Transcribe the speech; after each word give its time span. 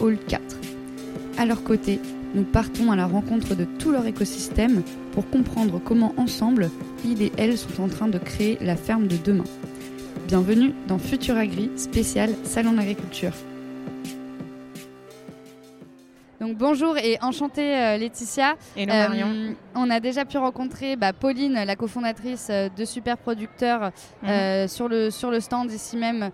Hall 0.00 0.18
4. 0.28 0.42
À 1.38 1.46
leur 1.46 1.62
côté, 1.62 2.00
nous 2.34 2.44
partons 2.44 2.92
à 2.92 2.96
la 2.96 3.06
rencontre 3.06 3.54
de 3.54 3.64
tout 3.78 3.92
leur 3.92 4.06
écosystème 4.06 4.82
pour 5.12 5.28
comprendre 5.28 5.80
comment 5.82 6.14
ensemble, 6.16 6.70
ils 7.04 7.22
et 7.22 7.32
elles 7.36 7.56
sont 7.56 7.82
en 7.82 7.88
train 7.88 8.08
de 8.08 8.18
créer 8.18 8.58
la 8.60 8.76
ferme 8.76 9.06
de 9.06 9.16
demain. 9.16 9.44
Bienvenue 10.26 10.72
dans 10.88 10.98
Futur 10.98 11.36
Agri 11.36 11.70
spécial 11.76 12.30
Salon 12.44 12.72
d'agriculture. 12.72 13.32
Donc 16.56 16.68
bonjour 16.68 16.96
et 16.98 17.18
enchantée 17.22 17.76
euh, 17.76 17.96
Laetitia. 17.96 18.54
Et 18.76 18.86
Marion. 18.86 19.28
Euh, 19.28 19.52
on 19.74 19.88
a 19.90 20.00
déjà 20.00 20.24
pu 20.24 20.36
rencontrer 20.38 20.96
bah, 20.96 21.12
Pauline, 21.12 21.54
la 21.54 21.76
cofondatrice 21.76 22.48
euh, 22.50 22.68
de 22.76 22.84
Super 22.84 23.16
Producteurs, 23.16 23.92
mhm. 24.22 24.68
sur, 24.68 24.88
le, 24.88 25.10
sur 25.10 25.30
le 25.30 25.40
stand 25.40 25.70
ici 25.70 25.96
même, 25.96 26.30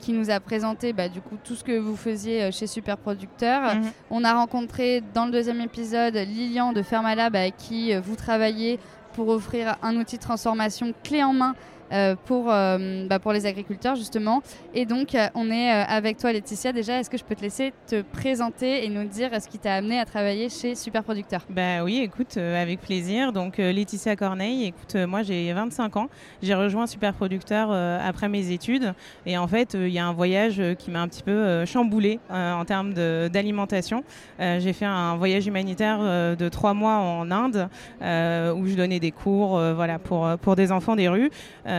qui 0.00 0.12
nous 0.12 0.30
a 0.30 0.40
présenté 0.40 0.92
bah, 0.92 1.08
du 1.08 1.20
coup 1.20 1.36
tout 1.42 1.54
ce 1.54 1.64
que 1.64 1.78
vous 1.78 1.96
faisiez 1.96 2.50
chez 2.52 2.66
Super 2.66 2.96
Producteurs. 2.96 3.74
Mhm. 3.74 3.90
On 4.10 4.24
a 4.24 4.34
rencontré 4.34 5.02
dans 5.14 5.26
le 5.26 5.32
deuxième 5.32 5.60
épisode 5.60 6.14
Lilian 6.14 6.72
de 6.72 6.82
Fermalab 6.82 7.36
avec 7.36 7.56
qui 7.56 7.94
vous 7.94 8.16
travaillez 8.16 8.78
pour 9.12 9.28
offrir 9.28 9.76
un 9.82 9.96
outil 9.96 10.16
de 10.16 10.22
transformation 10.22 10.92
clé 11.04 11.22
en 11.22 11.32
main 11.32 11.54
pour, 12.26 12.50
euh, 12.50 13.06
bah, 13.08 13.18
pour 13.18 13.32
les 13.32 13.46
agriculteurs 13.46 13.96
justement. 13.96 14.42
Et 14.74 14.84
donc 14.84 15.14
euh, 15.14 15.28
on 15.34 15.50
est 15.50 15.70
avec 15.70 16.18
toi 16.18 16.32
Laetitia 16.32 16.72
déjà. 16.72 16.98
Est-ce 16.98 17.10
que 17.10 17.18
je 17.18 17.24
peux 17.24 17.34
te 17.34 17.42
laisser 17.42 17.72
te 17.86 18.02
présenter 18.02 18.84
et 18.84 18.88
nous 18.88 19.04
dire 19.04 19.30
ce 19.40 19.48
qui 19.48 19.58
t'a 19.58 19.74
amené 19.74 19.98
à 19.98 20.04
travailler 20.04 20.48
chez 20.48 20.74
Superproducteur 20.74 21.42
Bah 21.50 21.84
oui, 21.84 22.00
écoute, 22.02 22.36
avec 22.36 22.80
plaisir. 22.80 23.32
Donc 23.32 23.58
Laetitia 23.58 24.16
Corneille, 24.16 24.66
écoute, 24.66 24.96
moi 25.06 25.22
j'ai 25.22 25.52
25 25.52 25.96
ans. 25.96 26.08
J'ai 26.42 26.54
rejoint 26.54 26.86
Superproducteur 26.86 27.70
après 27.70 28.28
mes 28.28 28.50
études. 28.50 28.94
Et 29.26 29.38
en 29.38 29.46
fait, 29.46 29.74
il 29.74 29.88
y 29.88 29.98
a 29.98 30.06
un 30.06 30.12
voyage 30.12 30.60
qui 30.78 30.90
m'a 30.90 31.02
un 31.02 31.08
petit 31.08 31.22
peu 31.22 31.64
chamboulé 31.64 32.18
en 32.30 32.64
termes 32.64 32.94
d'alimentation. 32.94 34.04
j'ai 34.38 34.72
fait 34.72 34.84
un 34.84 35.16
voyage 35.16 35.46
humanitaire 35.46 36.36
de 36.36 36.48
trois 36.48 36.74
mois 36.74 36.96
en 36.96 37.30
Inde 37.30 37.68
où 38.00 38.66
je 38.66 38.74
donnais 38.76 39.00
des 39.00 39.10
cours 39.10 39.60
voilà, 39.74 39.98
pour, 39.98 40.28
pour 40.40 40.56
des 40.56 40.72
enfants 40.72 40.96
des 40.96 41.08
rues. 41.08 41.30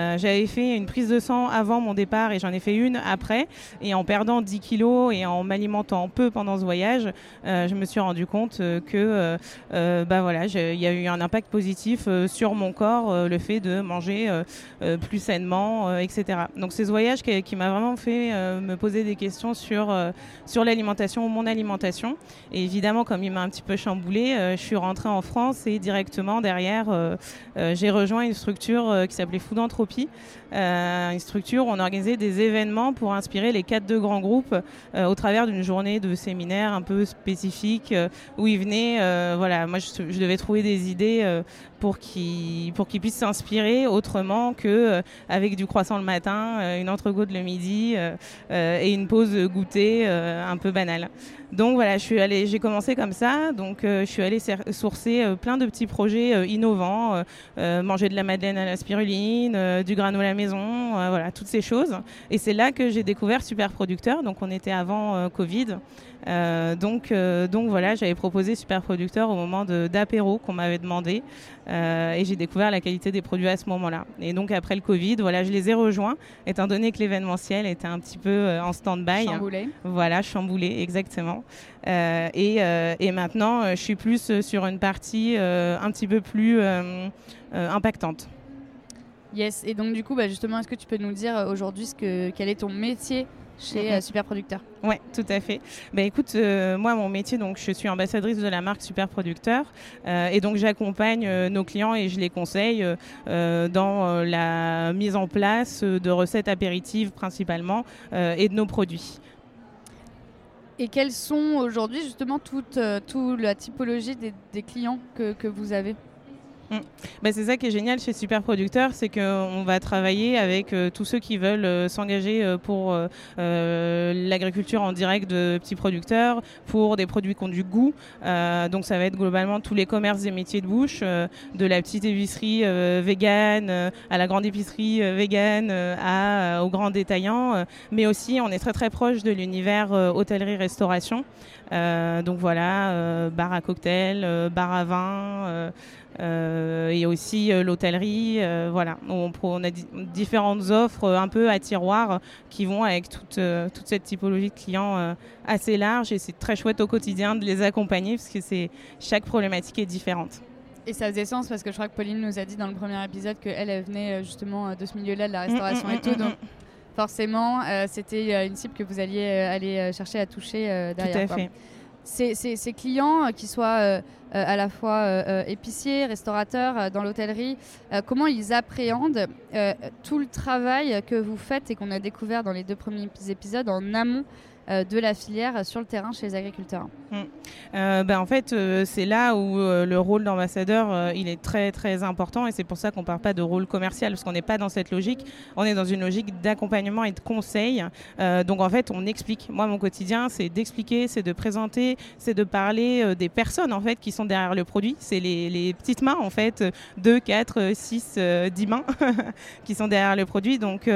Euh, 0.06 0.18
j'avais 0.18 0.46
fait 0.48 0.76
une 0.76 0.86
prise 0.86 1.10
de 1.10 1.20
sang 1.20 1.48
avant 1.48 1.82
mon 1.82 1.94
départ 1.94 2.32
et 2.32 2.40
j'en 2.40 2.52
ai 2.52 2.60
fait 2.60 2.76
une 2.76 2.98
après. 2.98 3.48
Et 3.82 3.94
en 3.94 4.04
perdant 4.04 4.42
10 4.42 4.60
kilos 4.60 5.14
et 5.14 5.26
en 5.26 5.44
m'alimentant 5.44 6.10
peu 6.10 6.32
pendant 6.32 6.58
ce 6.58 6.64
voyage, 6.64 7.12
euh, 7.46 7.68
je 7.68 7.76
me 7.76 7.86
suis 7.86 8.00
rendu 8.00 8.26
compte 8.26 8.58
que 8.58 9.38
bah 9.72 10.22
voilà, 10.22 10.46
il 10.46 10.80
y 10.80 10.88
a 10.88 10.92
eu 10.92 11.08
un 11.08 11.22
impact 11.22 11.50
positif 11.50 12.08
sur 12.28 12.56
mon 12.56 12.74
corps, 12.74 13.28
le 13.28 13.38
fait 13.38 13.60
de 13.60 13.82
manger 13.82 14.30
plus 15.02 15.20
sainement, 15.20 15.98
etc. 15.98 16.40
Donc 16.56 16.72
c'est 16.72 16.86
ce 16.86 16.90
voyage 16.90 17.22
qui, 17.22 17.56
m'a 17.56 17.70
vraiment 17.70 17.96
fait 17.96 18.32
me 18.60 18.76
poser 18.76 19.04
des 19.04 19.16
questions 19.16 19.54
sur, 19.54 19.94
sur 20.46 20.64
l'alimentation, 20.64 21.28
mon 21.30 21.46
alimentation. 21.46 22.18
Et 22.52 22.64
évidemment, 22.64 23.04
comme 23.04 23.24
il 23.24 23.32
m'a 23.32 23.42
un 23.42 23.50
petit 23.50 23.62
peu 23.62 23.76
chamboulé, 23.76 24.36
je 24.52 24.62
suis 24.62 24.76
rentrée 24.76 25.10
en 25.10 25.22
France 25.22 25.68
et 25.68 25.80
directement 25.80 26.42
derrière, 26.42 27.18
j'ai 27.56 27.90
rejoint 27.90 28.22
une 28.22 28.34
structure 28.34 29.06
qui 29.08 29.16
s'appelait 29.16 29.40
Food 29.40 29.60
euh, 30.54 31.12
une 31.12 31.20
structure 31.20 31.66
où 31.66 31.70
on 31.70 31.80
organisait 31.80 32.18
des 32.18 32.40
événements 32.40 32.94
pour 32.94 33.14
inspirer 33.14 33.52
les 33.52 33.64
quatre 33.64 33.86
de 33.86 33.98
grands 33.98 34.22
groupes 34.22 34.56
euh, 34.94 35.06
au 35.06 35.16
travers 35.16 35.48
d'une 35.48 35.64
journée 35.64 36.00
de 36.00 36.16
séminaire 36.16 36.72
un 36.72 36.82
peu 36.82 37.04
spécifique 37.04 37.92
euh, 37.92 38.08
où 38.38 38.48
ils 38.48 38.60
venaient. 38.60 39.36
voilà, 39.36 39.68
moi 39.68 39.80
je, 39.80 40.20
devais 40.20 40.38
trouver 40.38 40.64
des 40.64 40.90
idées 40.90 41.42
pour 41.80 42.00
qu'ils 42.00 42.72
pour 42.74 42.88
qu'ils 42.88 43.02
puissent 43.02 43.16
s'inspirer 43.16 43.88
autrement 43.88 44.54
que 44.54 45.02
avec 45.28 45.56
du 45.56 45.66
croissant 45.66 45.98
le 45.98 46.04
matin, 46.04 46.80
une 46.80 46.90
entrecôte 46.90 47.32
le 47.32 47.42
midi 47.42 47.96
et 48.50 48.94
une 48.94 49.08
pause 49.08 49.36
goûter 49.48 50.08
un 50.08 50.58
peu 50.58 50.72
banale. 50.72 51.10
Donc 51.52 51.76
voilà, 51.76 51.98
je 51.98 52.04
suis 52.04 52.20
allée, 52.20 52.48
j'ai 52.48 52.60
commencé 52.60 52.96
comme 52.96 53.14
ça. 53.14 53.52
Donc 53.52 53.80
je 53.84 54.06
suis 54.06 54.24
allée 54.24 54.40
sourcer 54.72 55.26
plein 55.42 55.58
de 55.58 55.66
petits 55.66 55.88
projets 55.88 56.48
innovants, 56.48 57.24
manger 57.58 58.10
de 58.10 58.16
la 58.16 58.24
madeleine 58.24 58.58
à 58.58 58.66
la 58.66 58.78
spiruline, 58.78 59.75
euh, 59.76 59.84
du 59.84 59.96
granola 59.96 60.34
maison, 60.34 60.98
euh, 60.98 61.10
voilà, 61.10 61.32
toutes 61.32 61.48
ces 61.48 61.62
choses. 61.62 61.96
Et 62.30 62.38
c'est 62.38 62.54
là 62.54 62.72
que 62.72 62.90
j'ai 62.90 63.04
découvert 63.04 63.44
Super 63.44 63.72
Producteur. 63.72 64.24
Donc 64.24 64.38
on 64.42 64.50
était 64.52 64.72
avant 64.72 65.16
euh, 65.16 65.30
Covid. 65.30 65.78
donc, 66.80 67.14
donc 67.52 67.70
voilà, 67.70 67.94
j'avais 67.94 68.16
proposé 68.16 68.56
Super 68.56 68.82
Producteur 68.82 69.30
au 69.30 69.36
moment 69.36 69.64
d'apéro 69.66 70.40
qu'on 70.40 70.54
m'avait 70.54 70.80
demandé. 70.80 71.22
et 71.68 72.24
j'ai 72.26 72.36
découvert 72.36 72.72
la 72.72 72.82
qualité 72.82 73.12
des 73.12 73.22
produits 73.22 73.48
à 73.48 73.58
ce 73.58 73.70
moment-là. 73.70 74.06
Et 74.20 74.34
donc 74.34 74.50
après 74.50 74.76
le 74.76 74.82
Covid, 74.82 75.18
voilà, 75.18 75.44
je 75.44 75.52
les 75.52 75.70
ai 75.70 75.76
rejoints, 75.76 76.16
étant 76.48 76.66
donné 76.66 76.92
que 76.92 76.98
l'événementiel 76.98 77.68
était 77.68 77.88
un 77.88 78.00
petit 78.00 78.18
peu 78.18 78.60
en 78.60 78.74
stand-by. 78.74 79.26
Chamboulé. 79.26 79.70
Voilà, 79.84 80.24
chamboulé, 80.24 80.82
exactement. 80.82 81.44
et, 81.86 82.56
et, 83.00 83.12
maintenant, 83.12 83.70
je 83.76 83.82
suis 83.82 83.96
plus 83.96 84.42
sur 84.42 84.66
une 84.66 84.80
partie 84.80 85.38
un 85.38 85.92
petit 85.92 86.08
peu 86.08 86.22
plus 86.22 86.60
impactante. 87.54 88.28
Yes, 89.36 89.64
et 89.66 89.74
donc 89.74 89.94
du 89.94 90.02
coup, 90.02 90.16
bah, 90.16 90.30
justement, 90.30 90.60
est-ce 90.60 90.68
que 90.68 90.76
tu 90.76 90.88
peux 90.88 90.96
nous 90.96 91.12
dire 91.12 91.38
euh, 91.38 91.52
aujourd'hui 91.52 91.86
ce 91.86 91.94
que, 91.94 92.30
quel 92.30 92.48
est 92.48 92.62
ton 92.62 92.70
métier 92.70 93.28
chez 93.60 93.92
euh, 93.92 94.00
Superproducteur? 94.00 94.62
Oui, 94.82 94.96
tout 95.14 95.26
à 95.28 95.42
fait. 95.42 95.60
Bah, 95.94 96.04
écoute, 96.04 96.32
euh, 96.36 96.78
moi, 96.78 96.96
mon 96.96 97.10
métier, 97.10 97.38
donc, 97.38 97.58
je 97.58 97.72
suis 97.74 97.90
ambassadrice 97.90 98.38
de 98.38 98.48
la 98.48 98.62
marque 98.62 98.82
Superproducteur 98.82 99.66
et 100.06 100.40
donc 100.40 100.56
j'accompagne 100.56 101.28
nos 101.48 101.66
clients 101.66 101.96
et 101.96 102.08
je 102.08 102.18
les 102.20 102.30
conseille 102.30 102.86
dans 103.26 104.24
la 104.24 104.94
mise 104.94 105.16
en 105.16 105.28
place 105.28 105.84
de 105.84 106.10
recettes 106.10 106.48
apéritives 106.48 107.12
principalement 107.12 107.84
et 108.14 108.48
de 108.48 108.54
nos 108.54 108.66
produits. 108.66 109.20
Et 110.78 110.88
quelles 110.88 111.12
sont 111.12 111.56
aujourd'hui 111.58 112.02
justement 112.02 112.40
toute, 112.40 112.80
toute 113.08 113.40
la 113.40 113.56
typologie 113.56 114.16
des, 114.16 114.34
des 114.54 114.62
clients 114.62 115.00
que, 115.16 115.34
que 115.34 115.48
vous 115.48 115.74
avez? 115.74 115.96
Mm. 116.72 116.78
Bah, 117.22 117.32
c'est 117.32 117.46
ça 117.46 117.58
qui 117.58 117.68
est 117.68 117.72
génial 117.72 118.00
chez 118.00 118.14
Super 118.14 118.42
Producteur, 118.42 118.92
c'est 118.94 119.10
qu'on 119.10 119.64
va 119.64 119.80
travailler 119.80 120.38
avec 120.38 120.74
euh, 120.74 120.90
tous 120.90 121.06
ceux 121.06 121.20
qui 121.20 121.38
veulent 121.38 121.66
euh, 121.66 121.88
s'engager 121.88 122.44
euh, 122.44 122.58
pour 122.58 122.96
l'agriculture 123.38 124.82
en 124.82 124.92
direct 124.92 125.30
de 125.30 125.60
petits 125.62 125.76
producteurs, 125.76 126.42
pour 126.68 126.96
des 126.98 127.06
produits 127.06 127.36
qui 127.36 127.44
ont 127.44 127.50
du 127.50 127.64
goût. 127.64 127.94
donc 128.24 128.86
ça 128.86 128.98
va 128.98 129.06
être 129.06 129.18
globalement 129.18 129.60
tous 129.60 129.74
les 129.74 129.86
commerces 129.86 130.22
des 130.22 130.32
métiers 130.32 130.62
de 130.62 130.68
bouche, 130.68 131.02
de 131.02 131.66
la 131.66 131.82
petite 131.82 132.06
épicerie 132.06 132.64
végane 133.02 133.92
à 134.10 134.18
la 134.18 134.28
grande 134.28 134.46
épicerie 134.46 135.00
végane, 135.00 135.72
à, 135.72 136.64
aux 136.64 136.70
grands 136.70 136.92
détaillants. 136.92 137.66
mais 137.92 138.06
aussi, 138.06 138.40
on 138.42 138.50
est 138.50 138.60
très 138.60 138.74
très 138.74 138.90
proche 138.90 139.24
de 139.24 139.32
l'univers 139.32 139.92
hôtellerie-restauration. 139.92 141.24
donc 141.72 142.38
voilà, 142.40 143.30
bar 143.30 143.54
à 143.54 143.62
cocktail, 143.62 144.50
bar 144.54 144.72
à 144.72 144.84
vin. 144.84 145.72
Euh, 146.22 146.90
et 146.90 147.06
aussi 147.06 147.52
euh, 147.52 147.64
l'hôtellerie. 147.64 148.38
Euh, 148.40 148.70
voilà, 148.72 148.98
on, 149.10 149.32
on, 149.44 149.64
a 149.64 149.70
différentes 149.70 150.70
offres 150.70 151.10
un 151.10 151.28
peu 151.28 151.50
à 151.50 151.60
tiroir 151.60 152.22
qui 152.50 152.66
vont 152.66 152.84
avec 152.84 153.10
toute, 153.10 153.40
toute 153.74 153.88
cette 153.88 154.04
typologie 154.04 154.50
de 154.50 154.54
clients 154.54 155.16
assez 155.46 155.78
large 155.78 156.12
et 156.12 156.18
c'est 156.18 156.38
très 156.38 156.56
chouette 156.56 156.80
au 156.80 156.88
quotidien 156.88 157.36
de 157.36 157.44
les 157.44 157.62
accompagner 157.62 158.16
parce 158.16 158.30
que 158.30 158.42
c'est 158.42 158.70
chaque 159.00 159.26
problématique 159.26 159.78
est 159.80 159.86
différente. 159.86 160.42
Et 160.88 160.94
ça 160.94 161.08
faisait 161.10 161.26
sens 161.26 161.48
parce 161.48 161.64
que 161.64 161.72
je 161.72 161.76
crois 161.76 161.88
que 161.88 161.96
Pauline 161.96 162.22
nous 162.22 162.38
a 162.38 162.46
dit 162.46 162.56
dans 162.56 162.68
le 162.68 162.76
premier 162.76 163.04
épisode 163.04 163.40
qu'elle 163.40 163.70
elle 163.70 163.84
venait 163.84 164.24
justement 164.24 164.76
de 164.76 164.86
ce 164.86 164.98
milieu-là, 164.98 165.28
de 165.28 165.34
la 165.34 165.42
restauration 165.42 165.90
et 165.90 166.00
tout. 166.00 166.16
Donc 166.16 166.36
forcément, 166.96 167.62
c'était 167.88 168.46
une 168.48 168.56
cible 168.56 168.74
que 168.74 168.84
vous 168.84 169.00
alliez 169.00 169.28
aller 169.28 169.92
chercher 169.94 170.20
à 170.20 170.26
toucher 170.26 170.94
derrière. 170.96 171.28
Tout 171.28 171.34
à 171.34 171.36
fait 171.36 171.50
ces, 172.06 172.74
clients, 172.74 173.26
euh, 173.26 173.32
qui 173.32 173.48
soient 173.48 173.80
euh, 173.80 174.02
euh, 174.34 174.44
à 174.46 174.56
la 174.56 174.70
fois 174.70 175.44
épiciers, 175.48 176.06
restaurateurs, 176.06 176.92
dans 176.92 177.04
l'hôtellerie, 177.04 177.58
comment 178.06 178.28
ils 178.28 178.52
appréhendent 178.52 179.28
tout 180.04 180.20
le 180.20 180.26
travail 180.26 181.02
que 181.08 181.16
vous 181.16 181.38
faites 181.38 181.72
et 181.72 181.76
qu'on 181.76 181.90
a 181.92 182.00
découvert 182.00 182.44
dans 182.44 182.52
les 182.52 182.64
deux 182.64 182.76
premiers 182.76 183.08
épisodes 183.30 183.70
en 183.70 183.94
amont 183.94 184.26
de 184.68 185.00
la 185.00 185.14
filière 185.14 185.66
sur 185.66 185.80
le 185.80 185.86
terrain 185.86 186.12
chez 186.12 186.28
les 186.28 186.36
agriculteurs 186.36 186.88
mm. 187.12 188.04
ben, 188.04 188.20
En 188.20 188.26
fait, 188.26 188.56
c'est 188.86 189.06
là 189.06 189.36
où 189.36 189.58
le 189.58 189.98
rôle 189.98 190.24
d'ambassadeur, 190.24 191.14
il 191.14 191.28
est 191.28 191.42
très 191.42 191.72
très 191.72 192.04
important 192.04 192.48
et 192.48 192.52
c'est 192.52 192.64
pour 192.64 192.78
ça 192.78 192.92
qu'on 192.92 193.02
ne 193.02 193.06
parle 193.06 193.20
pas 193.20 193.34
de 193.34 193.42
rôle 193.42 193.68
commercial 193.68 194.14
parce 194.14 194.24
qu'on 194.24 194.32
n'est 194.32 194.42
pas 194.42 194.58
dans 194.58 194.70
cette 194.70 194.92
logique, 194.92 195.26
on 195.56 195.64
est 195.64 195.74
dans 195.74 195.86
une 195.86 196.02
logique 196.02 196.42
d'accompagnement 196.42 197.04
et 197.04 197.12
de 197.12 197.20
conseil. 197.20 197.84
donc 198.20 198.62
en 198.62 198.70
fait, 198.70 198.92
on 198.92 199.06
explique. 199.06 199.48
Moi, 199.50 199.68
mon 199.68 199.78
quotidien, 199.78 200.30
c'est 200.30 200.50
d'expliquer, 200.50 201.08
c'est 201.08 201.24
de 201.24 201.34
présenter, 201.34 201.98
c'est 202.18 202.34
de 202.34 202.44
parler 202.44 203.16
des 203.16 203.30
personnes 203.30 203.74
en 203.74 203.82
fait 203.82 203.98
qui 203.98 204.12
sont 204.12 204.26
derrière 204.26 204.56
le 204.56 204.64
produit. 204.64 204.96
C'est 205.00 205.20
les, 205.20 205.50
les, 205.50 205.74
petites 205.74 206.02
mains 206.02 206.18
en 206.20 206.30
fait, 206.30 206.64
2, 206.98 207.20
4, 207.20 207.72
6, 207.74 208.20
10 208.54 208.68
mains 208.68 208.84
qui 209.64 209.76
sont 209.76 209.88
derrière 209.88 210.16
le 210.16 210.26
produit. 210.26 210.60
Donc 210.60 210.90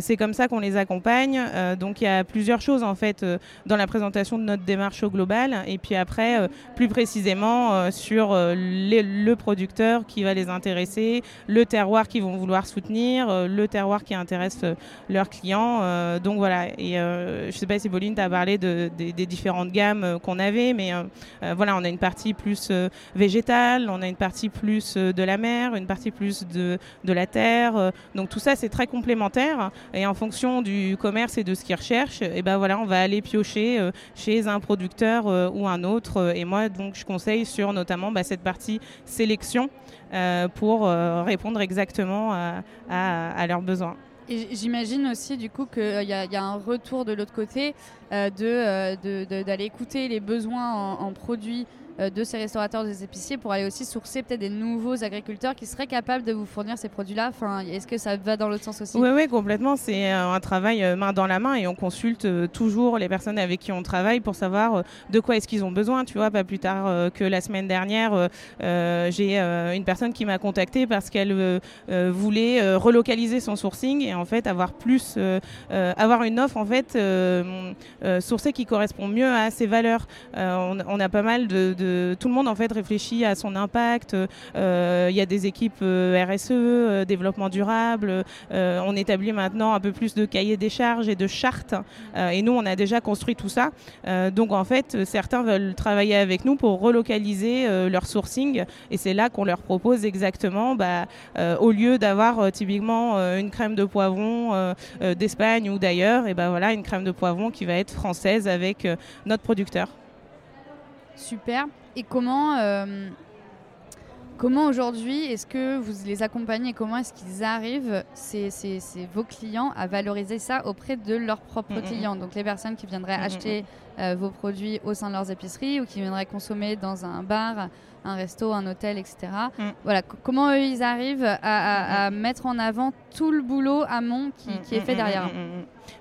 c'est 0.00 0.16
comme 0.16 0.34
ça 0.34 0.48
qu'on 0.48 0.60
les 0.60 0.76
accompagne. 0.76 1.40
donc 1.78 2.00
il 2.00 2.04
y 2.04 2.08
a 2.08 2.24
plusieurs 2.24 2.60
choses 2.60 2.82
en 2.82 2.93
fait 2.94 3.24
dans 3.66 3.76
la 3.76 3.86
présentation 3.86 4.38
de 4.38 4.44
notre 4.44 4.64
démarche 4.64 5.02
au 5.02 5.10
global 5.10 5.64
et 5.66 5.78
puis 5.78 5.94
après 5.94 6.48
plus 6.76 6.88
précisément 6.88 7.90
sur 7.90 8.30
le 8.34 9.34
producteur 9.34 10.06
qui 10.06 10.22
va 10.22 10.34
les 10.34 10.48
intéresser, 10.48 11.22
le 11.46 11.64
terroir 11.66 12.08
qu'ils 12.08 12.22
vont 12.22 12.36
vouloir 12.36 12.66
soutenir, 12.66 13.46
le 13.48 13.66
terroir 13.68 14.04
qui 14.04 14.14
intéresse 14.14 14.60
leurs 15.08 15.28
clients. 15.28 16.18
donc 16.18 16.38
voilà, 16.38 16.68
et 16.78 16.94
je 16.94 17.52
sais 17.52 17.66
pas 17.66 17.78
si 17.78 17.88
Pauline 17.88 18.14
t'a 18.14 18.28
parlé 18.28 18.58
de, 18.58 18.90
des 18.96 19.26
différentes 19.26 19.70
gammes 19.70 20.18
qu'on 20.22 20.38
avait, 20.38 20.72
mais 20.72 20.92
voilà, 21.56 21.76
on 21.76 21.84
a 21.84 21.88
une 21.88 21.98
partie 21.98 22.34
plus 22.34 22.70
végétale, 23.14 23.88
on 23.90 24.02
a 24.02 24.08
une 24.08 24.16
partie 24.16 24.48
plus 24.48 24.96
de 24.96 25.22
la 25.22 25.36
mer, 25.36 25.74
une 25.74 25.86
partie 25.86 26.10
plus 26.10 26.46
de, 26.46 26.78
de 27.04 27.12
la 27.12 27.26
terre. 27.26 27.92
donc 28.14 28.28
tout 28.28 28.38
ça, 28.38 28.56
c'est 28.56 28.68
très 28.68 28.86
complémentaire 28.86 29.70
et 29.92 30.06
en 30.06 30.14
fonction 30.14 30.62
du 30.62 30.96
commerce 30.98 31.38
et 31.38 31.44
de 31.44 31.54
ce 31.54 31.64
qu'ils 31.64 31.76
recherchent, 31.76 32.22
et 32.22 32.42
ben 32.42 32.56
voilà, 32.56 32.78
on 32.78 32.83
va 32.84 33.00
aller 33.00 33.22
piocher 33.22 33.90
chez 34.14 34.46
un 34.46 34.60
producteur 34.60 35.26
ou 35.54 35.66
un 35.66 35.84
autre. 35.84 36.34
Et 36.34 36.44
moi, 36.44 36.68
donc, 36.68 36.94
je 36.94 37.04
conseille 37.04 37.44
sur 37.44 37.72
notamment 37.72 38.12
bah, 38.12 38.22
cette 38.22 38.40
partie 38.40 38.80
sélection 39.04 39.70
pour 40.54 40.86
répondre 40.86 41.60
exactement 41.60 42.32
à, 42.90 43.46
leurs 43.46 43.62
besoins. 43.62 43.96
J'imagine 44.28 45.08
aussi 45.08 45.36
du 45.36 45.50
coup 45.50 45.66
qu'il 45.66 45.82
y, 45.82 46.12
a 46.12 46.42
un 46.42 46.56
retour 46.56 47.04
de 47.04 47.12
l'autre 47.12 47.34
côté 47.34 47.74
d'aller 48.10 48.96
de, 49.02 49.62
écouter 49.62 50.08
les 50.08 50.20
besoins 50.20 50.94
en 50.94 51.12
produits 51.12 51.66
euh, 51.66 51.83
de 51.98 52.24
ces 52.24 52.38
restaurateurs, 52.38 52.84
des 52.84 53.04
épiciers, 53.04 53.36
pour 53.36 53.52
aller 53.52 53.64
aussi 53.64 53.84
sourcer 53.84 54.22
peut-être 54.22 54.40
des 54.40 54.50
nouveaux 54.50 55.04
agriculteurs 55.04 55.54
qui 55.54 55.66
seraient 55.66 55.86
capables 55.86 56.24
de 56.24 56.32
vous 56.32 56.46
fournir 56.46 56.76
ces 56.76 56.88
produits-là 56.88 57.28
enfin, 57.28 57.60
Est-ce 57.60 57.86
que 57.86 57.98
ça 57.98 58.16
va 58.16 58.36
dans 58.36 58.48
l'autre 58.48 58.64
sens 58.64 58.80
aussi 58.80 58.96
Oui, 58.96 59.08
oui, 59.14 59.28
complètement. 59.28 59.76
C'est 59.76 60.12
euh, 60.12 60.32
un 60.32 60.40
travail 60.40 60.82
euh, 60.82 60.96
main 60.96 61.12
dans 61.12 61.26
la 61.26 61.38
main 61.38 61.54
et 61.54 61.66
on 61.66 61.74
consulte 61.74 62.26
toujours 62.52 62.98
les 62.98 63.08
personnes 63.08 63.38
avec 63.38 63.60
qui 63.60 63.72
on 63.72 63.82
travaille 63.82 64.20
pour 64.20 64.34
savoir 64.34 64.82
de 65.10 65.20
quoi 65.20 65.36
est-ce 65.36 65.46
qu'ils 65.46 65.64
ont 65.64 65.70
besoin. 65.70 66.04
Tu 66.04 66.14
vois, 66.14 66.30
pas 66.30 66.44
plus 66.44 66.58
tard 66.58 67.12
que 67.12 67.24
la 67.24 67.40
semaine 67.40 67.68
dernière, 67.68 68.28
j'ai 68.60 69.38
une 69.38 69.84
personne 69.84 70.12
qui 70.12 70.24
m'a 70.24 70.38
contacté 70.38 70.86
parce 70.86 71.10
qu'elle 71.10 71.60
voulait 71.88 72.74
relocaliser 72.76 73.40
son 73.40 73.56
sourcing 73.56 74.02
et 74.02 74.14
en 74.14 74.24
fait 74.24 74.46
avoir 74.46 74.72
plus, 74.72 75.18
avoir 75.70 76.22
une 76.22 76.40
offre 76.40 76.56
en 76.56 76.66
fait 76.66 76.98
sourcée 78.20 78.52
qui 78.52 78.66
correspond 78.66 79.08
mieux 79.08 79.28
à 79.28 79.50
ses 79.50 79.66
valeurs. 79.66 80.06
On, 80.34 81.00
a 81.00 81.08
pas 81.08 81.22
mal 81.22 81.46
de 81.46 81.74
tout 82.18 82.28
le 82.28 82.34
monde 82.34 82.48
en 82.48 82.54
fait 82.54 82.72
réfléchit 82.72 83.24
à 83.24 83.34
son 83.34 83.56
impact. 83.56 84.16
Euh, 84.56 85.08
il 85.10 85.16
y 85.16 85.20
a 85.20 85.26
des 85.26 85.46
équipes 85.46 85.82
euh, 85.82 86.24
RSE, 86.28 86.48
euh, 86.50 87.04
développement 87.04 87.48
durable. 87.48 88.24
on 88.50 88.96
établit 88.96 89.32
maintenant 89.32 89.74
un 89.74 89.80
peu 89.80 89.92
plus 89.92 90.14
de 90.14 90.24
cahiers 90.24 90.56
des 90.56 90.68
charges 90.68 91.08
et 91.08 91.16
de 91.16 91.26
chartes. 91.26 91.74
et 92.16 92.42
nous, 92.42 92.52
on 92.52 92.64
a 92.66 92.76
déjà 92.76 93.00
construit 93.00 93.36
tout 93.36 93.48
ça. 93.48 93.70
donc 94.32 94.52
en 94.52 94.64
fait, 94.64 95.04
certains 95.04 95.42
veulent 95.42 95.74
travailler 95.74 96.16
avec 96.16 96.44
nous 96.44 96.56
pour 96.56 96.80
relocaliser 96.80 97.66
leur 97.88 98.06
sourcing. 98.06 98.64
Et 98.90 98.96
c'est 98.96 99.14
là 99.14 99.28
qu'on 99.28 99.44
leur 99.44 99.58
propose 99.58 100.04
exactement, 100.04 100.74
bah, 100.74 101.06
au 101.60 101.70
lieu 101.70 101.98
d'avoir 101.98 102.50
typiquement 102.52 103.16
une 103.36 103.50
crème 103.50 103.74
de 103.74 103.84
poivron 103.84 104.74
d'Espagne 105.18 105.70
ou 105.70 105.78
d'ailleurs, 105.78 106.26
et 106.26 106.34
ben 106.34 106.50
voilà 106.50 106.72
une 106.72 106.82
crème 106.82 107.04
de 107.04 107.12
poivron 107.12 107.50
qui 107.50 107.64
va 107.64 107.74
être 107.74 107.92
française 107.92 108.48
avec 108.48 108.86
notre 109.26 109.42
producteur. 109.42 109.88
Super. 111.16 111.66
Et 111.96 112.02
comment, 112.02 112.56
euh, 112.58 113.08
comment 114.36 114.66
aujourd'hui 114.66 115.24
est-ce 115.24 115.46
que 115.46 115.78
vous 115.78 116.06
les 116.06 116.22
accompagnez 116.22 116.72
Comment 116.72 116.96
est-ce 116.98 117.12
qu'ils 117.12 117.44
arrivent, 117.44 118.04
ces, 118.14 118.50
vos 119.14 119.24
clients, 119.24 119.72
à 119.76 119.86
valoriser 119.86 120.38
ça 120.38 120.66
auprès 120.66 120.96
de 120.96 121.14
leurs 121.14 121.40
propres 121.40 121.72
mm, 121.72 121.76
mm, 121.76 121.78
mm. 121.78 121.82
clients 121.82 122.16
Donc 122.16 122.34
les 122.34 122.44
personnes 122.44 122.76
qui 122.76 122.86
viendraient 122.86 123.14
acheter 123.14 123.64
euh, 123.98 124.16
vos 124.18 124.30
produits 124.30 124.80
au 124.84 124.94
sein 124.94 125.08
de 125.08 125.12
leurs 125.12 125.30
épiceries 125.30 125.80
ou 125.80 125.86
qui 125.86 126.00
viendraient 126.00 126.26
consommer 126.26 126.76
dans 126.76 127.04
un 127.04 127.22
bar, 127.22 127.68
un 128.04 128.14
resto, 128.14 128.52
un 128.52 128.66
hôtel, 128.66 128.98
etc. 128.98 129.16
Voilà, 129.84 130.02
comment 130.02 130.50
eux, 130.50 130.58
ils 130.58 130.82
arrivent 130.82 131.26
à, 131.42 132.10
mettre 132.10 132.46
en 132.46 132.58
avant 132.58 132.92
tout 133.16 133.30
le 133.30 133.42
boulot 133.42 133.84
amont 133.88 134.30
qui, 134.36 134.50
qui 134.60 134.74
est 134.74 134.80
fait 134.80 134.94
derrière 134.94 135.30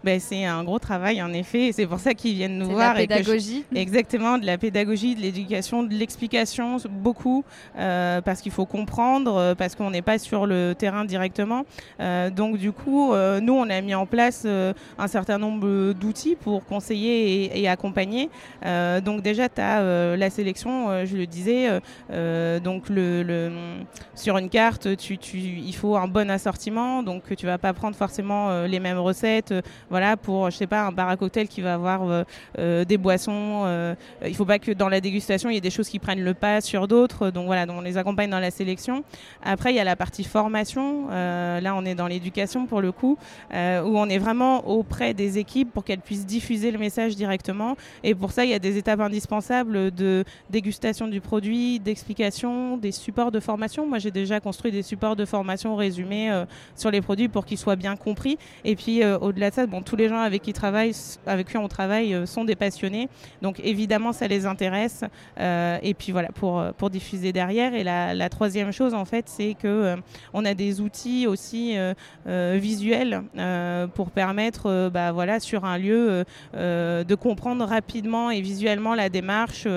ben, 0.04 0.20
c'est 0.20 0.46
un 0.46 0.64
gros 0.64 0.80
travail 0.80 1.22
en 1.22 1.32
effet. 1.34 1.72
C'est 1.74 1.88
pour 1.88 2.00
ça 2.00 2.14
qu'ils 2.14 2.36
viennent 2.36 2.58
nous 2.58 2.70
voir. 2.70 2.94
De 2.94 3.00
la 3.00 3.08
pédagogie. 3.08 3.64
Exactement, 3.76 4.38
de 4.38 4.46
la 4.46 4.58
pédagogie, 4.58 5.16
de 5.16 5.22
l'éducation, 5.22 5.84
de 5.84 5.94
l'explication, 5.94 6.78
beaucoup, 6.90 7.44
euh, 7.78 8.22
parce 8.22 8.42
qu'il 8.42 8.52
faut 8.52 8.66
comprendre, 8.66 9.36
euh, 9.36 9.56
parce 9.56 9.76
qu'on 9.76 9.92
n'est 9.92 10.02
pas 10.02 10.18
sur 10.18 10.46
le 10.46 10.74
terrain 10.78 11.06
directement. 11.06 11.64
Euh, 12.00 12.30
donc 12.30 12.58
du 12.58 12.72
coup, 12.72 13.14
nous, 13.42 13.54
on 13.54 13.70
a 13.70 13.82
mis 13.82 13.96
en 13.96 14.06
place 14.06 14.46
un 14.46 15.08
certain 15.08 15.38
nombre 15.38 15.94
d'outils 15.94 16.36
pour 16.36 16.66
conseiller 16.66 17.60
et, 17.60 17.68
accompagner. 17.68 17.83
Donc 19.02 19.22
déjà, 19.22 19.50
tu 19.50 19.62
as 19.62 20.16
la 20.16 20.30
sélection, 20.30 21.06
je 21.06 21.18
le 21.18 21.26
disais. 21.26 21.80
donc 22.64 22.90
le, 22.90 23.74
sur 24.16 24.38
une 24.38 24.50
carte, 24.50 24.88
il 24.88 25.76
faut 25.76 25.96
un 25.96 26.08
bon 26.08 26.30
assortiment. 26.30 27.04
Donc 27.04 27.36
tu 27.36 27.46
vas 27.46 27.58
pas 27.58 27.74
prendre 27.74 27.96
forcément 27.96 28.64
les 28.66 28.80
mêmes 28.80 29.00
recettes 29.00 29.54
voilà, 29.90 30.18
pour, 30.18 30.50
je 30.50 30.58
sais 30.58 30.68
pas, 30.68 30.84
un 30.84 30.92
bar 30.92 31.10
à 31.10 31.18
cocktail 31.18 31.48
qui 31.48 31.62
va 31.62 31.76
avoir 31.76 32.10
euh, 32.10 32.24
euh, 32.60 32.86
des 32.86 32.98
boissons. 32.98 33.64
Euh, 33.66 33.96
il 34.26 34.36
faut 34.36 34.46
pas 34.46 34.60
que 34.60 34.72
dans 34.72 34.90
la 34.90 35.02
dégustation, 35.02 35.50
il 35.50 35.56
y 35.56 35.58
ait 35.58 35.62
des 35.62 35.70
choses 35.70 35.90
qui 35.90 36.00
prennent 36.00 36.24
le 36.24 36.34
pas 36.34 36.62
sur 36.62 36.88
d'autres. 36.88 37.30
Donc 37.30 37.46
voilà, 37.46 37.66
on 37.70 37.82
les 37.82 37.98
accompagne 37.98 38.30
dans 38.30 38.40
la 38.40 38.52
sélection. 38.52 39.04
Après, 39.44 39.72
il 39.72 39.76
y 39.76 39.80
a 39.80 39.84
la 39.84 39.96
partie 39.96 40.24
formation. 40.24 41.10
là, 41.10 41.74
on 41.76 41.86
est 41.86 41.96
dans 41.96 42.08
l'éducation 42.08 42.66
pour 42.66 42.82
le 42.82 42.92
coup, 42.92 43.18
où 43.52 43.56
on 44.00 44.10
est 44.10 44.18
vraiment 44.18 44.68
auprès 44.68 45.14
des 45.14 45.38
équipes 45.38 45.72
pour 45.72 45.84
qu'elles 45.84 46.00
puissent 46.00 46.26
diffuser 46.26 46.72
le 46.72 46.80
message 46.80 47.16
directement. 47.16 47.73
Et 48.04 48.16
pour 48.16 48.32
ça, 48.32 48.46
il 48.46 48.52
y 48.52 48.54
a 48.54 48.60
des 48.60 48.78
étapes 48.78 49.00
indispensables 49.00 49.92
de 49.92 50.24
dégustation 50.50 51.08
du 51.08 51.22
produit, 51.22 51.80
d'explication, 51.80 52.78
des 52.78 52.92
supports 52.92 53.32
de 53.32 53.40
formation. 53.40 53.88
Moi, 53.88 54.00
j'ai 54.00 54.12
déjà 54.12 54.40
construit 54.40 54.72
des 54.72 54.84
supports 54.84 55.16
de 55.16 55.26
formation 55.26 55.76
résumés 55.76 56.44
sur 56.76 56.92
les 56.92 57.02
produits 57.02 57.28
pour 57.28 57.46
qu'ils 57.46 57.58
soient 57.58 57.76
bien 57.76 57.96
compris. 57.96 58.38
Et 58.64 58.76
puis, 58.76 59.04
au-delà 59.06 59.50
de 59.50 59.56
ça, 59.56 59.66
bon, 59.66 59.82
tous 59.82 59.96
les 59.96 60.10
gens 60.10 60.20
avec 60.20 60.42
qui, 60.42 60.54
avec 61.26 61.48
qui 61.48 61.58
on 61.58 61.68
travaille 61.68 62.14
euh, 62.14 62.26
sont 62.26 62.46
des 62.46 62.56
passionnés. 62.56 63.10
Donc 63.42 63.60
évidemment, 63.64 64.14
ça 64.14 64.28
les 64.28 64.46
intéresse. 64.46 65.04
Euh, 65.40 65.78
et 65.82 65.94
puis 65.94 66.12
voilà, 66.12 66.30
pour, 66.30 66.60
euh, 66.60 66.72
pour 66.72 66.90
diffuser 66.90 67.32
derrière. 67.32 67.74
Et 67.74 67.84
la, 67.84 68.30
troisième 68.30 68.72
chose, 68.72 68.94
en 68.94 69.06
fait, 69.06 69.26
c'est 69.28 69.54
que 69.54 69.96
on 70.34 70.46
a 70.46 70.54
des 70.54 70.82
outils 70.82 71.28
aussi 71.28 71.76
visuels 72.26 73.22
pour 73.94 74.10
permettre, 74.10 74.90
bah, 74.90 75.12
voilà, 75.12 75.40
sur 75.40 75.66
un 75.66 75.78
lieu, 75.78 76.26
de 76.54 77.16
comprendre 77.16 77.63
rapidement 77.66 78.32
et 78.32 78.42
visuellement 78.42 78.96
la 78.96 79.10
démarche 79.10 79.68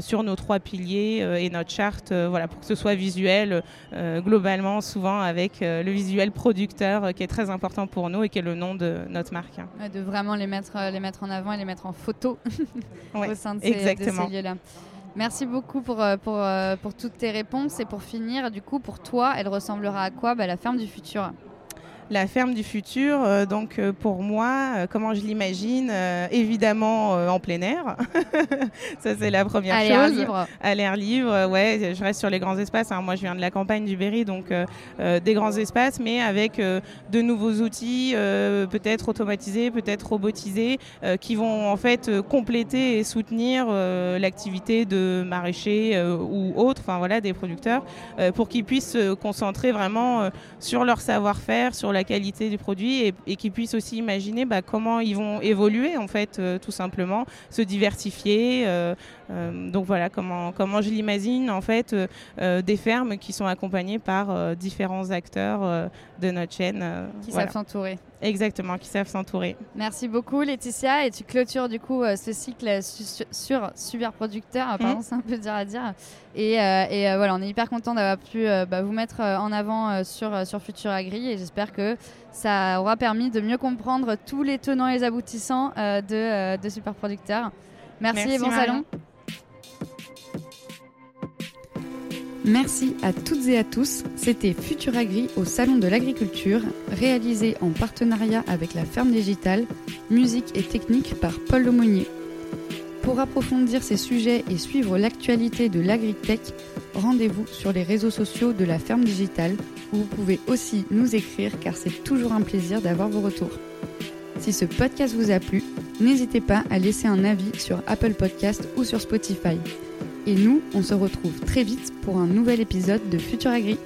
sur 0.00 0.22
nos 0.22 0.36
trois 0.36 0.58
piliers 0.58 1.26
et 1.40 1.50
notre 1.50 1.70
charte, 1.70 2.12
voilà, 2.12 2.48
pour 2.48 2.60
que 2.60 2.66
ce 2.66 2.74
soit 2.74 2.94
visuel 2.94 3.62
globalement, 3.92 4.80
souvent 4.80 5.20
avec 5.20 5.60
le 5.60 5.90
visuel 5.90 6.32
producteur 6.32 7.14
qui 7.14 7.22
est 7.22 7.28
très 7.28 7.50
important 7.50 7.86
pour 7.86 8.10
nous 8.10 8.24
et 8.24 8.28
qui 8.28 8.38
est 8.38 8.42
le 8.42 8.54
nom 8.54 8.74
de 8.74 8.98
notre 9.08 9.32
marque. 9.32 9.60
de 9.92 10.00
vraiment 10.00 10.34
les 10.34 10.46
mettre, 10.46 10.76
euh, 10.76 10.90
les 10.90 11.00
mettre 11.00 11.22
en 11.22 11.30
avant 11.30 11.52
et 11.52 11.56
les 11.56 11.64
mettre 11.64 11.86
en 11.86 11.92
photo 11.92 12.38
au 13.14 13.34
sein 13.34 13.54
de 13.54 13.60
ces, 13.60 13.94
lieux-là. 13.94 14.56
Merci 15.16 15.46
beaucoup 15.46 15.80
pour, 15.80 16.00
euh, 16.00 16.16
pour, 16.16 16.36
euh, 16.36 16.76
pour, 16.76 16.94
toutes 16.94 17.16
tes 17.16 17.30
réponses. 17.30 17.80
Et 17.80 17.84
pour 17.84 18.02
finir, 18.02 18.50
du 18.50 18.62
coup, 18.62 18.78
pour 18.78 19.00
toi, 19.00 19.34
elle 19.36 19.48
ressemblera 19.48 20.04
à 20.04 20.10
quoi? 20.10 20.34
Bah, 20.34 20.46
La 20.46 20.56
ferme 20.56 20.76
du 20.76 20.86
futur 20.86 21.32
la 22.10 22.26
ferme 22.26 22.54
du 22.54 22.64
futur, 22.64 23.20
euh, 23.22 23.46
donc 23.46 23.78
euh, 23.78 23.92
pour 23.92 24.22
moi, 24.22 24.72
euh, 24.76 24.86
comment 24.90 25.14
je 25.14 25.20
l'imagine 25.20 25.92
Évidemment 26.32 27.12
en 27.12 27.38
plein 27.38 27.60
air. 27.62 27.96
Ça, 29.00 29.14
c'est 29.18 29.30
la 29.30 29.44
première 29.44 29.78
chose. 29.80 29.90
À 29.90 30.08
l'air 30.08 30.08
libre. 30.08 30.46
À 30.60 30.74
l'air 30.74 30.96
libre, 30.96 31.46
ouais. 31.48 31.94
Je 31.96 32.02
reste 32.02 32.18
sur 32.18 32.30
les 32.30 32.38
grands 32.38 32.58
espaces. 32.58 32.90
Hein. 32.90 33.00
Moi, 33.00 33.14
je 33.14 33.22
viens 33.22 33.34
de 33.34 33.40
la 33.40 33.50
campagne 33.50 33.84
du 33.84 33.96
Berry, 33.96 34.24
donc 34.24 34.52
des 34.98 35.34
grands 35.34 35.52
espaces, 35.52 36.00
mais 36.00 36.20
avec 36.20 36.58
de 36.58 37.22
nouveaux 37.22 37.62
outils, 37.62 38.12
peut-être 38.14 39.08
automatisés, 39.08 39.70
peut-être 39.70 40.08
robotisés, 40.08 40.78
qui 41.20 41.36
vont 41.36 41.70
en 41.70 41.76
fait 41.76 42.10
compléter 42.28 42.98
et 42.98 43.04
soutenir 43.04 43.66
l'activité 43.68 44.84
de 44.84 45.24
maraîchers 45.26 46.00
ou 46.02 46.52
autres, 46.56 46.82
enfin 46.82 46.98
voilà, 46.98 47.20
des 47.20 47.32
producteurs, 47.32 47.84
pour 48.34 48.48
qu'ils 48.48 48.64
puissent 48.64 48.92
se 48.92 49.14
concentrer 49.14 49.72
vraiment 49.72 50.30
sur 50.58 50.84
leur 50.84 51.00
savoir-faire, 51.00 51.74
sur 51.74 51.92
la 51.92 51.99
la 52.00 52.04
qualité 52.04 52.48
du 52.48 52.58
produit 52.58 53.12
et, 53.26 53.36
qu'ils 53.36 53.52
puissent 53.52 53.74
aussi 53.74 53.96
imaginer 53.98 54.44
bah, 54.46 54.62
comment 54.62 55.00
ils 55.00 55.16
vont 55.16 55.40
évoluer 55.40 55.96
en 55.96 56.08
fait 56.08 56.40
tout 56.62 56.70
simplement, 56.70 57.26
se 57.50 57.62
diversifier. 57.62 58.66
donc 59.28 59.84
voilà 59.84 60.08
comment, 60.08 60.52
comment 60.52 60.80
je 60.80 60.90
l'imagine 60.90 61.50
en 61.50 61.60
fait 61.60 61.94
des 62.38 62.76
fermes 62.76 63.18
qui 63.18 63.32
sont 63.32 63.46
accompagnées 63.46 63.98
par 63.98 64.56
différents 64.56 65.10
acteurs 65.10 65.90
de 66.20 66.30
notre 66.30 66.52
chaîne. 66.52 66.84
qui 67.22 67.32
savent 67.32 67.52
s'entourer. 67.52 67.98
Exactement, 68.22 68.76
qui 68.76 68.88
savent 68.88 69.08
s'entourer. 69.08 69.56
Merci 69.74 70.06
beaucoup 70.06 70.42
Laetitia 70.42 71.06
et 71.06 71.10
tu 71.10 71.24
clôtures 71.24 71.68
du 71.68 71.80
coup 71.80 72.04
ce 72.04 72.32
cycle 72.32 72.80
sur 73.30 73.70
super 73.74 74.12
producteur, 74.12 74.74
mmh. 74.74 74.78
pardon 74.78 75.00
c'est 75.02 75.14
un 75.14 75.20
peu 75.20 75.38
dur 75.38 75.52
à 75.52 75.64
dire. 75.64 75.94
Et, 76.34 76.54
et 76.54 77.16
voilà, 77.16 77.34
on 77.34 77.40
est 77.40 77.48
hyper 77.48 77.70
content 77.70 77.94
d'avoir 77.94 78.18
pu 78.18 78.44
bah, 78.68 78.82
vous 78.82 78.92
mettre 78.92 79.20
en 79.20 79.50
avant 79.52 80.04
sur, 80.04 80.46
sur 80.46 80.60
Futur 80.60 80.90
Agri 80.90 81.30
et 81.30 81.38
j'espère 81.38 81.72
que 81.72 81.96
ça 82.30 82.80
aura 82.80 82.96
permis 82.96 83.30
de 83.30 83.40
mieux 83.40 83.58
comprendre 83.58 84.16
tous 84.26 84.42
les 84.42 84.58
tenants 84.58 84.86
et 84.86 84.98
les 84.98 85.04
aboutissants 85.04 85.70
de, 85.76 86.56
de 86.56 86.68
super 86.68 86.94
producteurs. 86.94 87.50
Merci, 88.00 88.32
et 88.32 88.38
bon 88.38 88.50
salon. 88.50 88.84
Merci 92.50 92.96
à 93.02 93.12
toutes 93.12 93.46
et 93.46 93.58
à 93.58 93.62
tous. 93.62 94.02
C'était 94.16 94.54
Futur 94.54 94.96
Agri 94.96 95.28
au 95.36 95.44
Salon 95.44 95.76
de 95.76 95.86
l'Agriculture, 95.86 96.62
réalisé 96.90 97.56
en 97.60 97.68
partenariat 97.68 98.42
avec 98.48 98.74
la 98.74 98.84
Ferme 98.84 99.12
Digitale, 99.12 99.66
musique 100.10 100.56
et 100.56 100.64
technique 100.64 101.14
par 101.20 101.38
Paul 101.48 101.62
Lemonnier. 101.62 102.08
Pour 103.02 103.20
approfondir 103.20 103.84
ces 103.84 103.96
sujets 103.96 104.42
et 104.50 104.58
suivre 104.58 104.98
l'actualité 104.98 105.68
de 105.68 105.80
l'agritech, 105.80 106.40
rendez-vous 106.94 107.46
sur 107.46 107.72
les 107.72 107.84
réseaux 107.84 108.10
sociaux 108.10 108.52
de 108.52 108.64
la 108.64 108.80
Ferme 108.80 109.04
Digitale 109.04 109.54
où 109.92 109.98
vous 109.98 110.04
pouvez 110.04 110.40
aussi 110.48 110.84
nous 110.90 111.14
écrire 111.14 111.52
car 111.60 111.76
c'est 111.76 112.02
toujours 112.02 112.32
un 112.32 112.42
plaisir 112.42 112.80
d'avoir 112.80 113.08
vos 113.08 113.20
retours. 113.20 113.60
Si 114.40 114.52
ce 114.52 114.64
podcast 114.64 115.14
vous 115.14 115.30
a 115.30 115.38
plu, 115.38 115.62
n'hésitez 116.00 116.40
pas 116.40 116.64
à 116.68 116.80
laisser 116.80 117.06
un 117.06 117.22
avis 117.22 117.60
sur 117.60 117.80
Apple 117.86 118.14
Podcast 118.14 118.68
ou 118.76 118.82
sur 118.82 119.00
Spotify. 119.00 119.56
Et 120.26 120.34
nous, 120.34 120.60
on 120.74 120.82
se 120.82 120.94
retrouve 120.94 121.40
très 121.40 121.62
vite 121.62 121.92
pour 122.02 122.18
un 122.18 122.26
nouvel 122.26 122.60
épisode 122.60 123.08
de 123.08 123.18
Futur 123.18 123.50
Agri. 123.50 123.78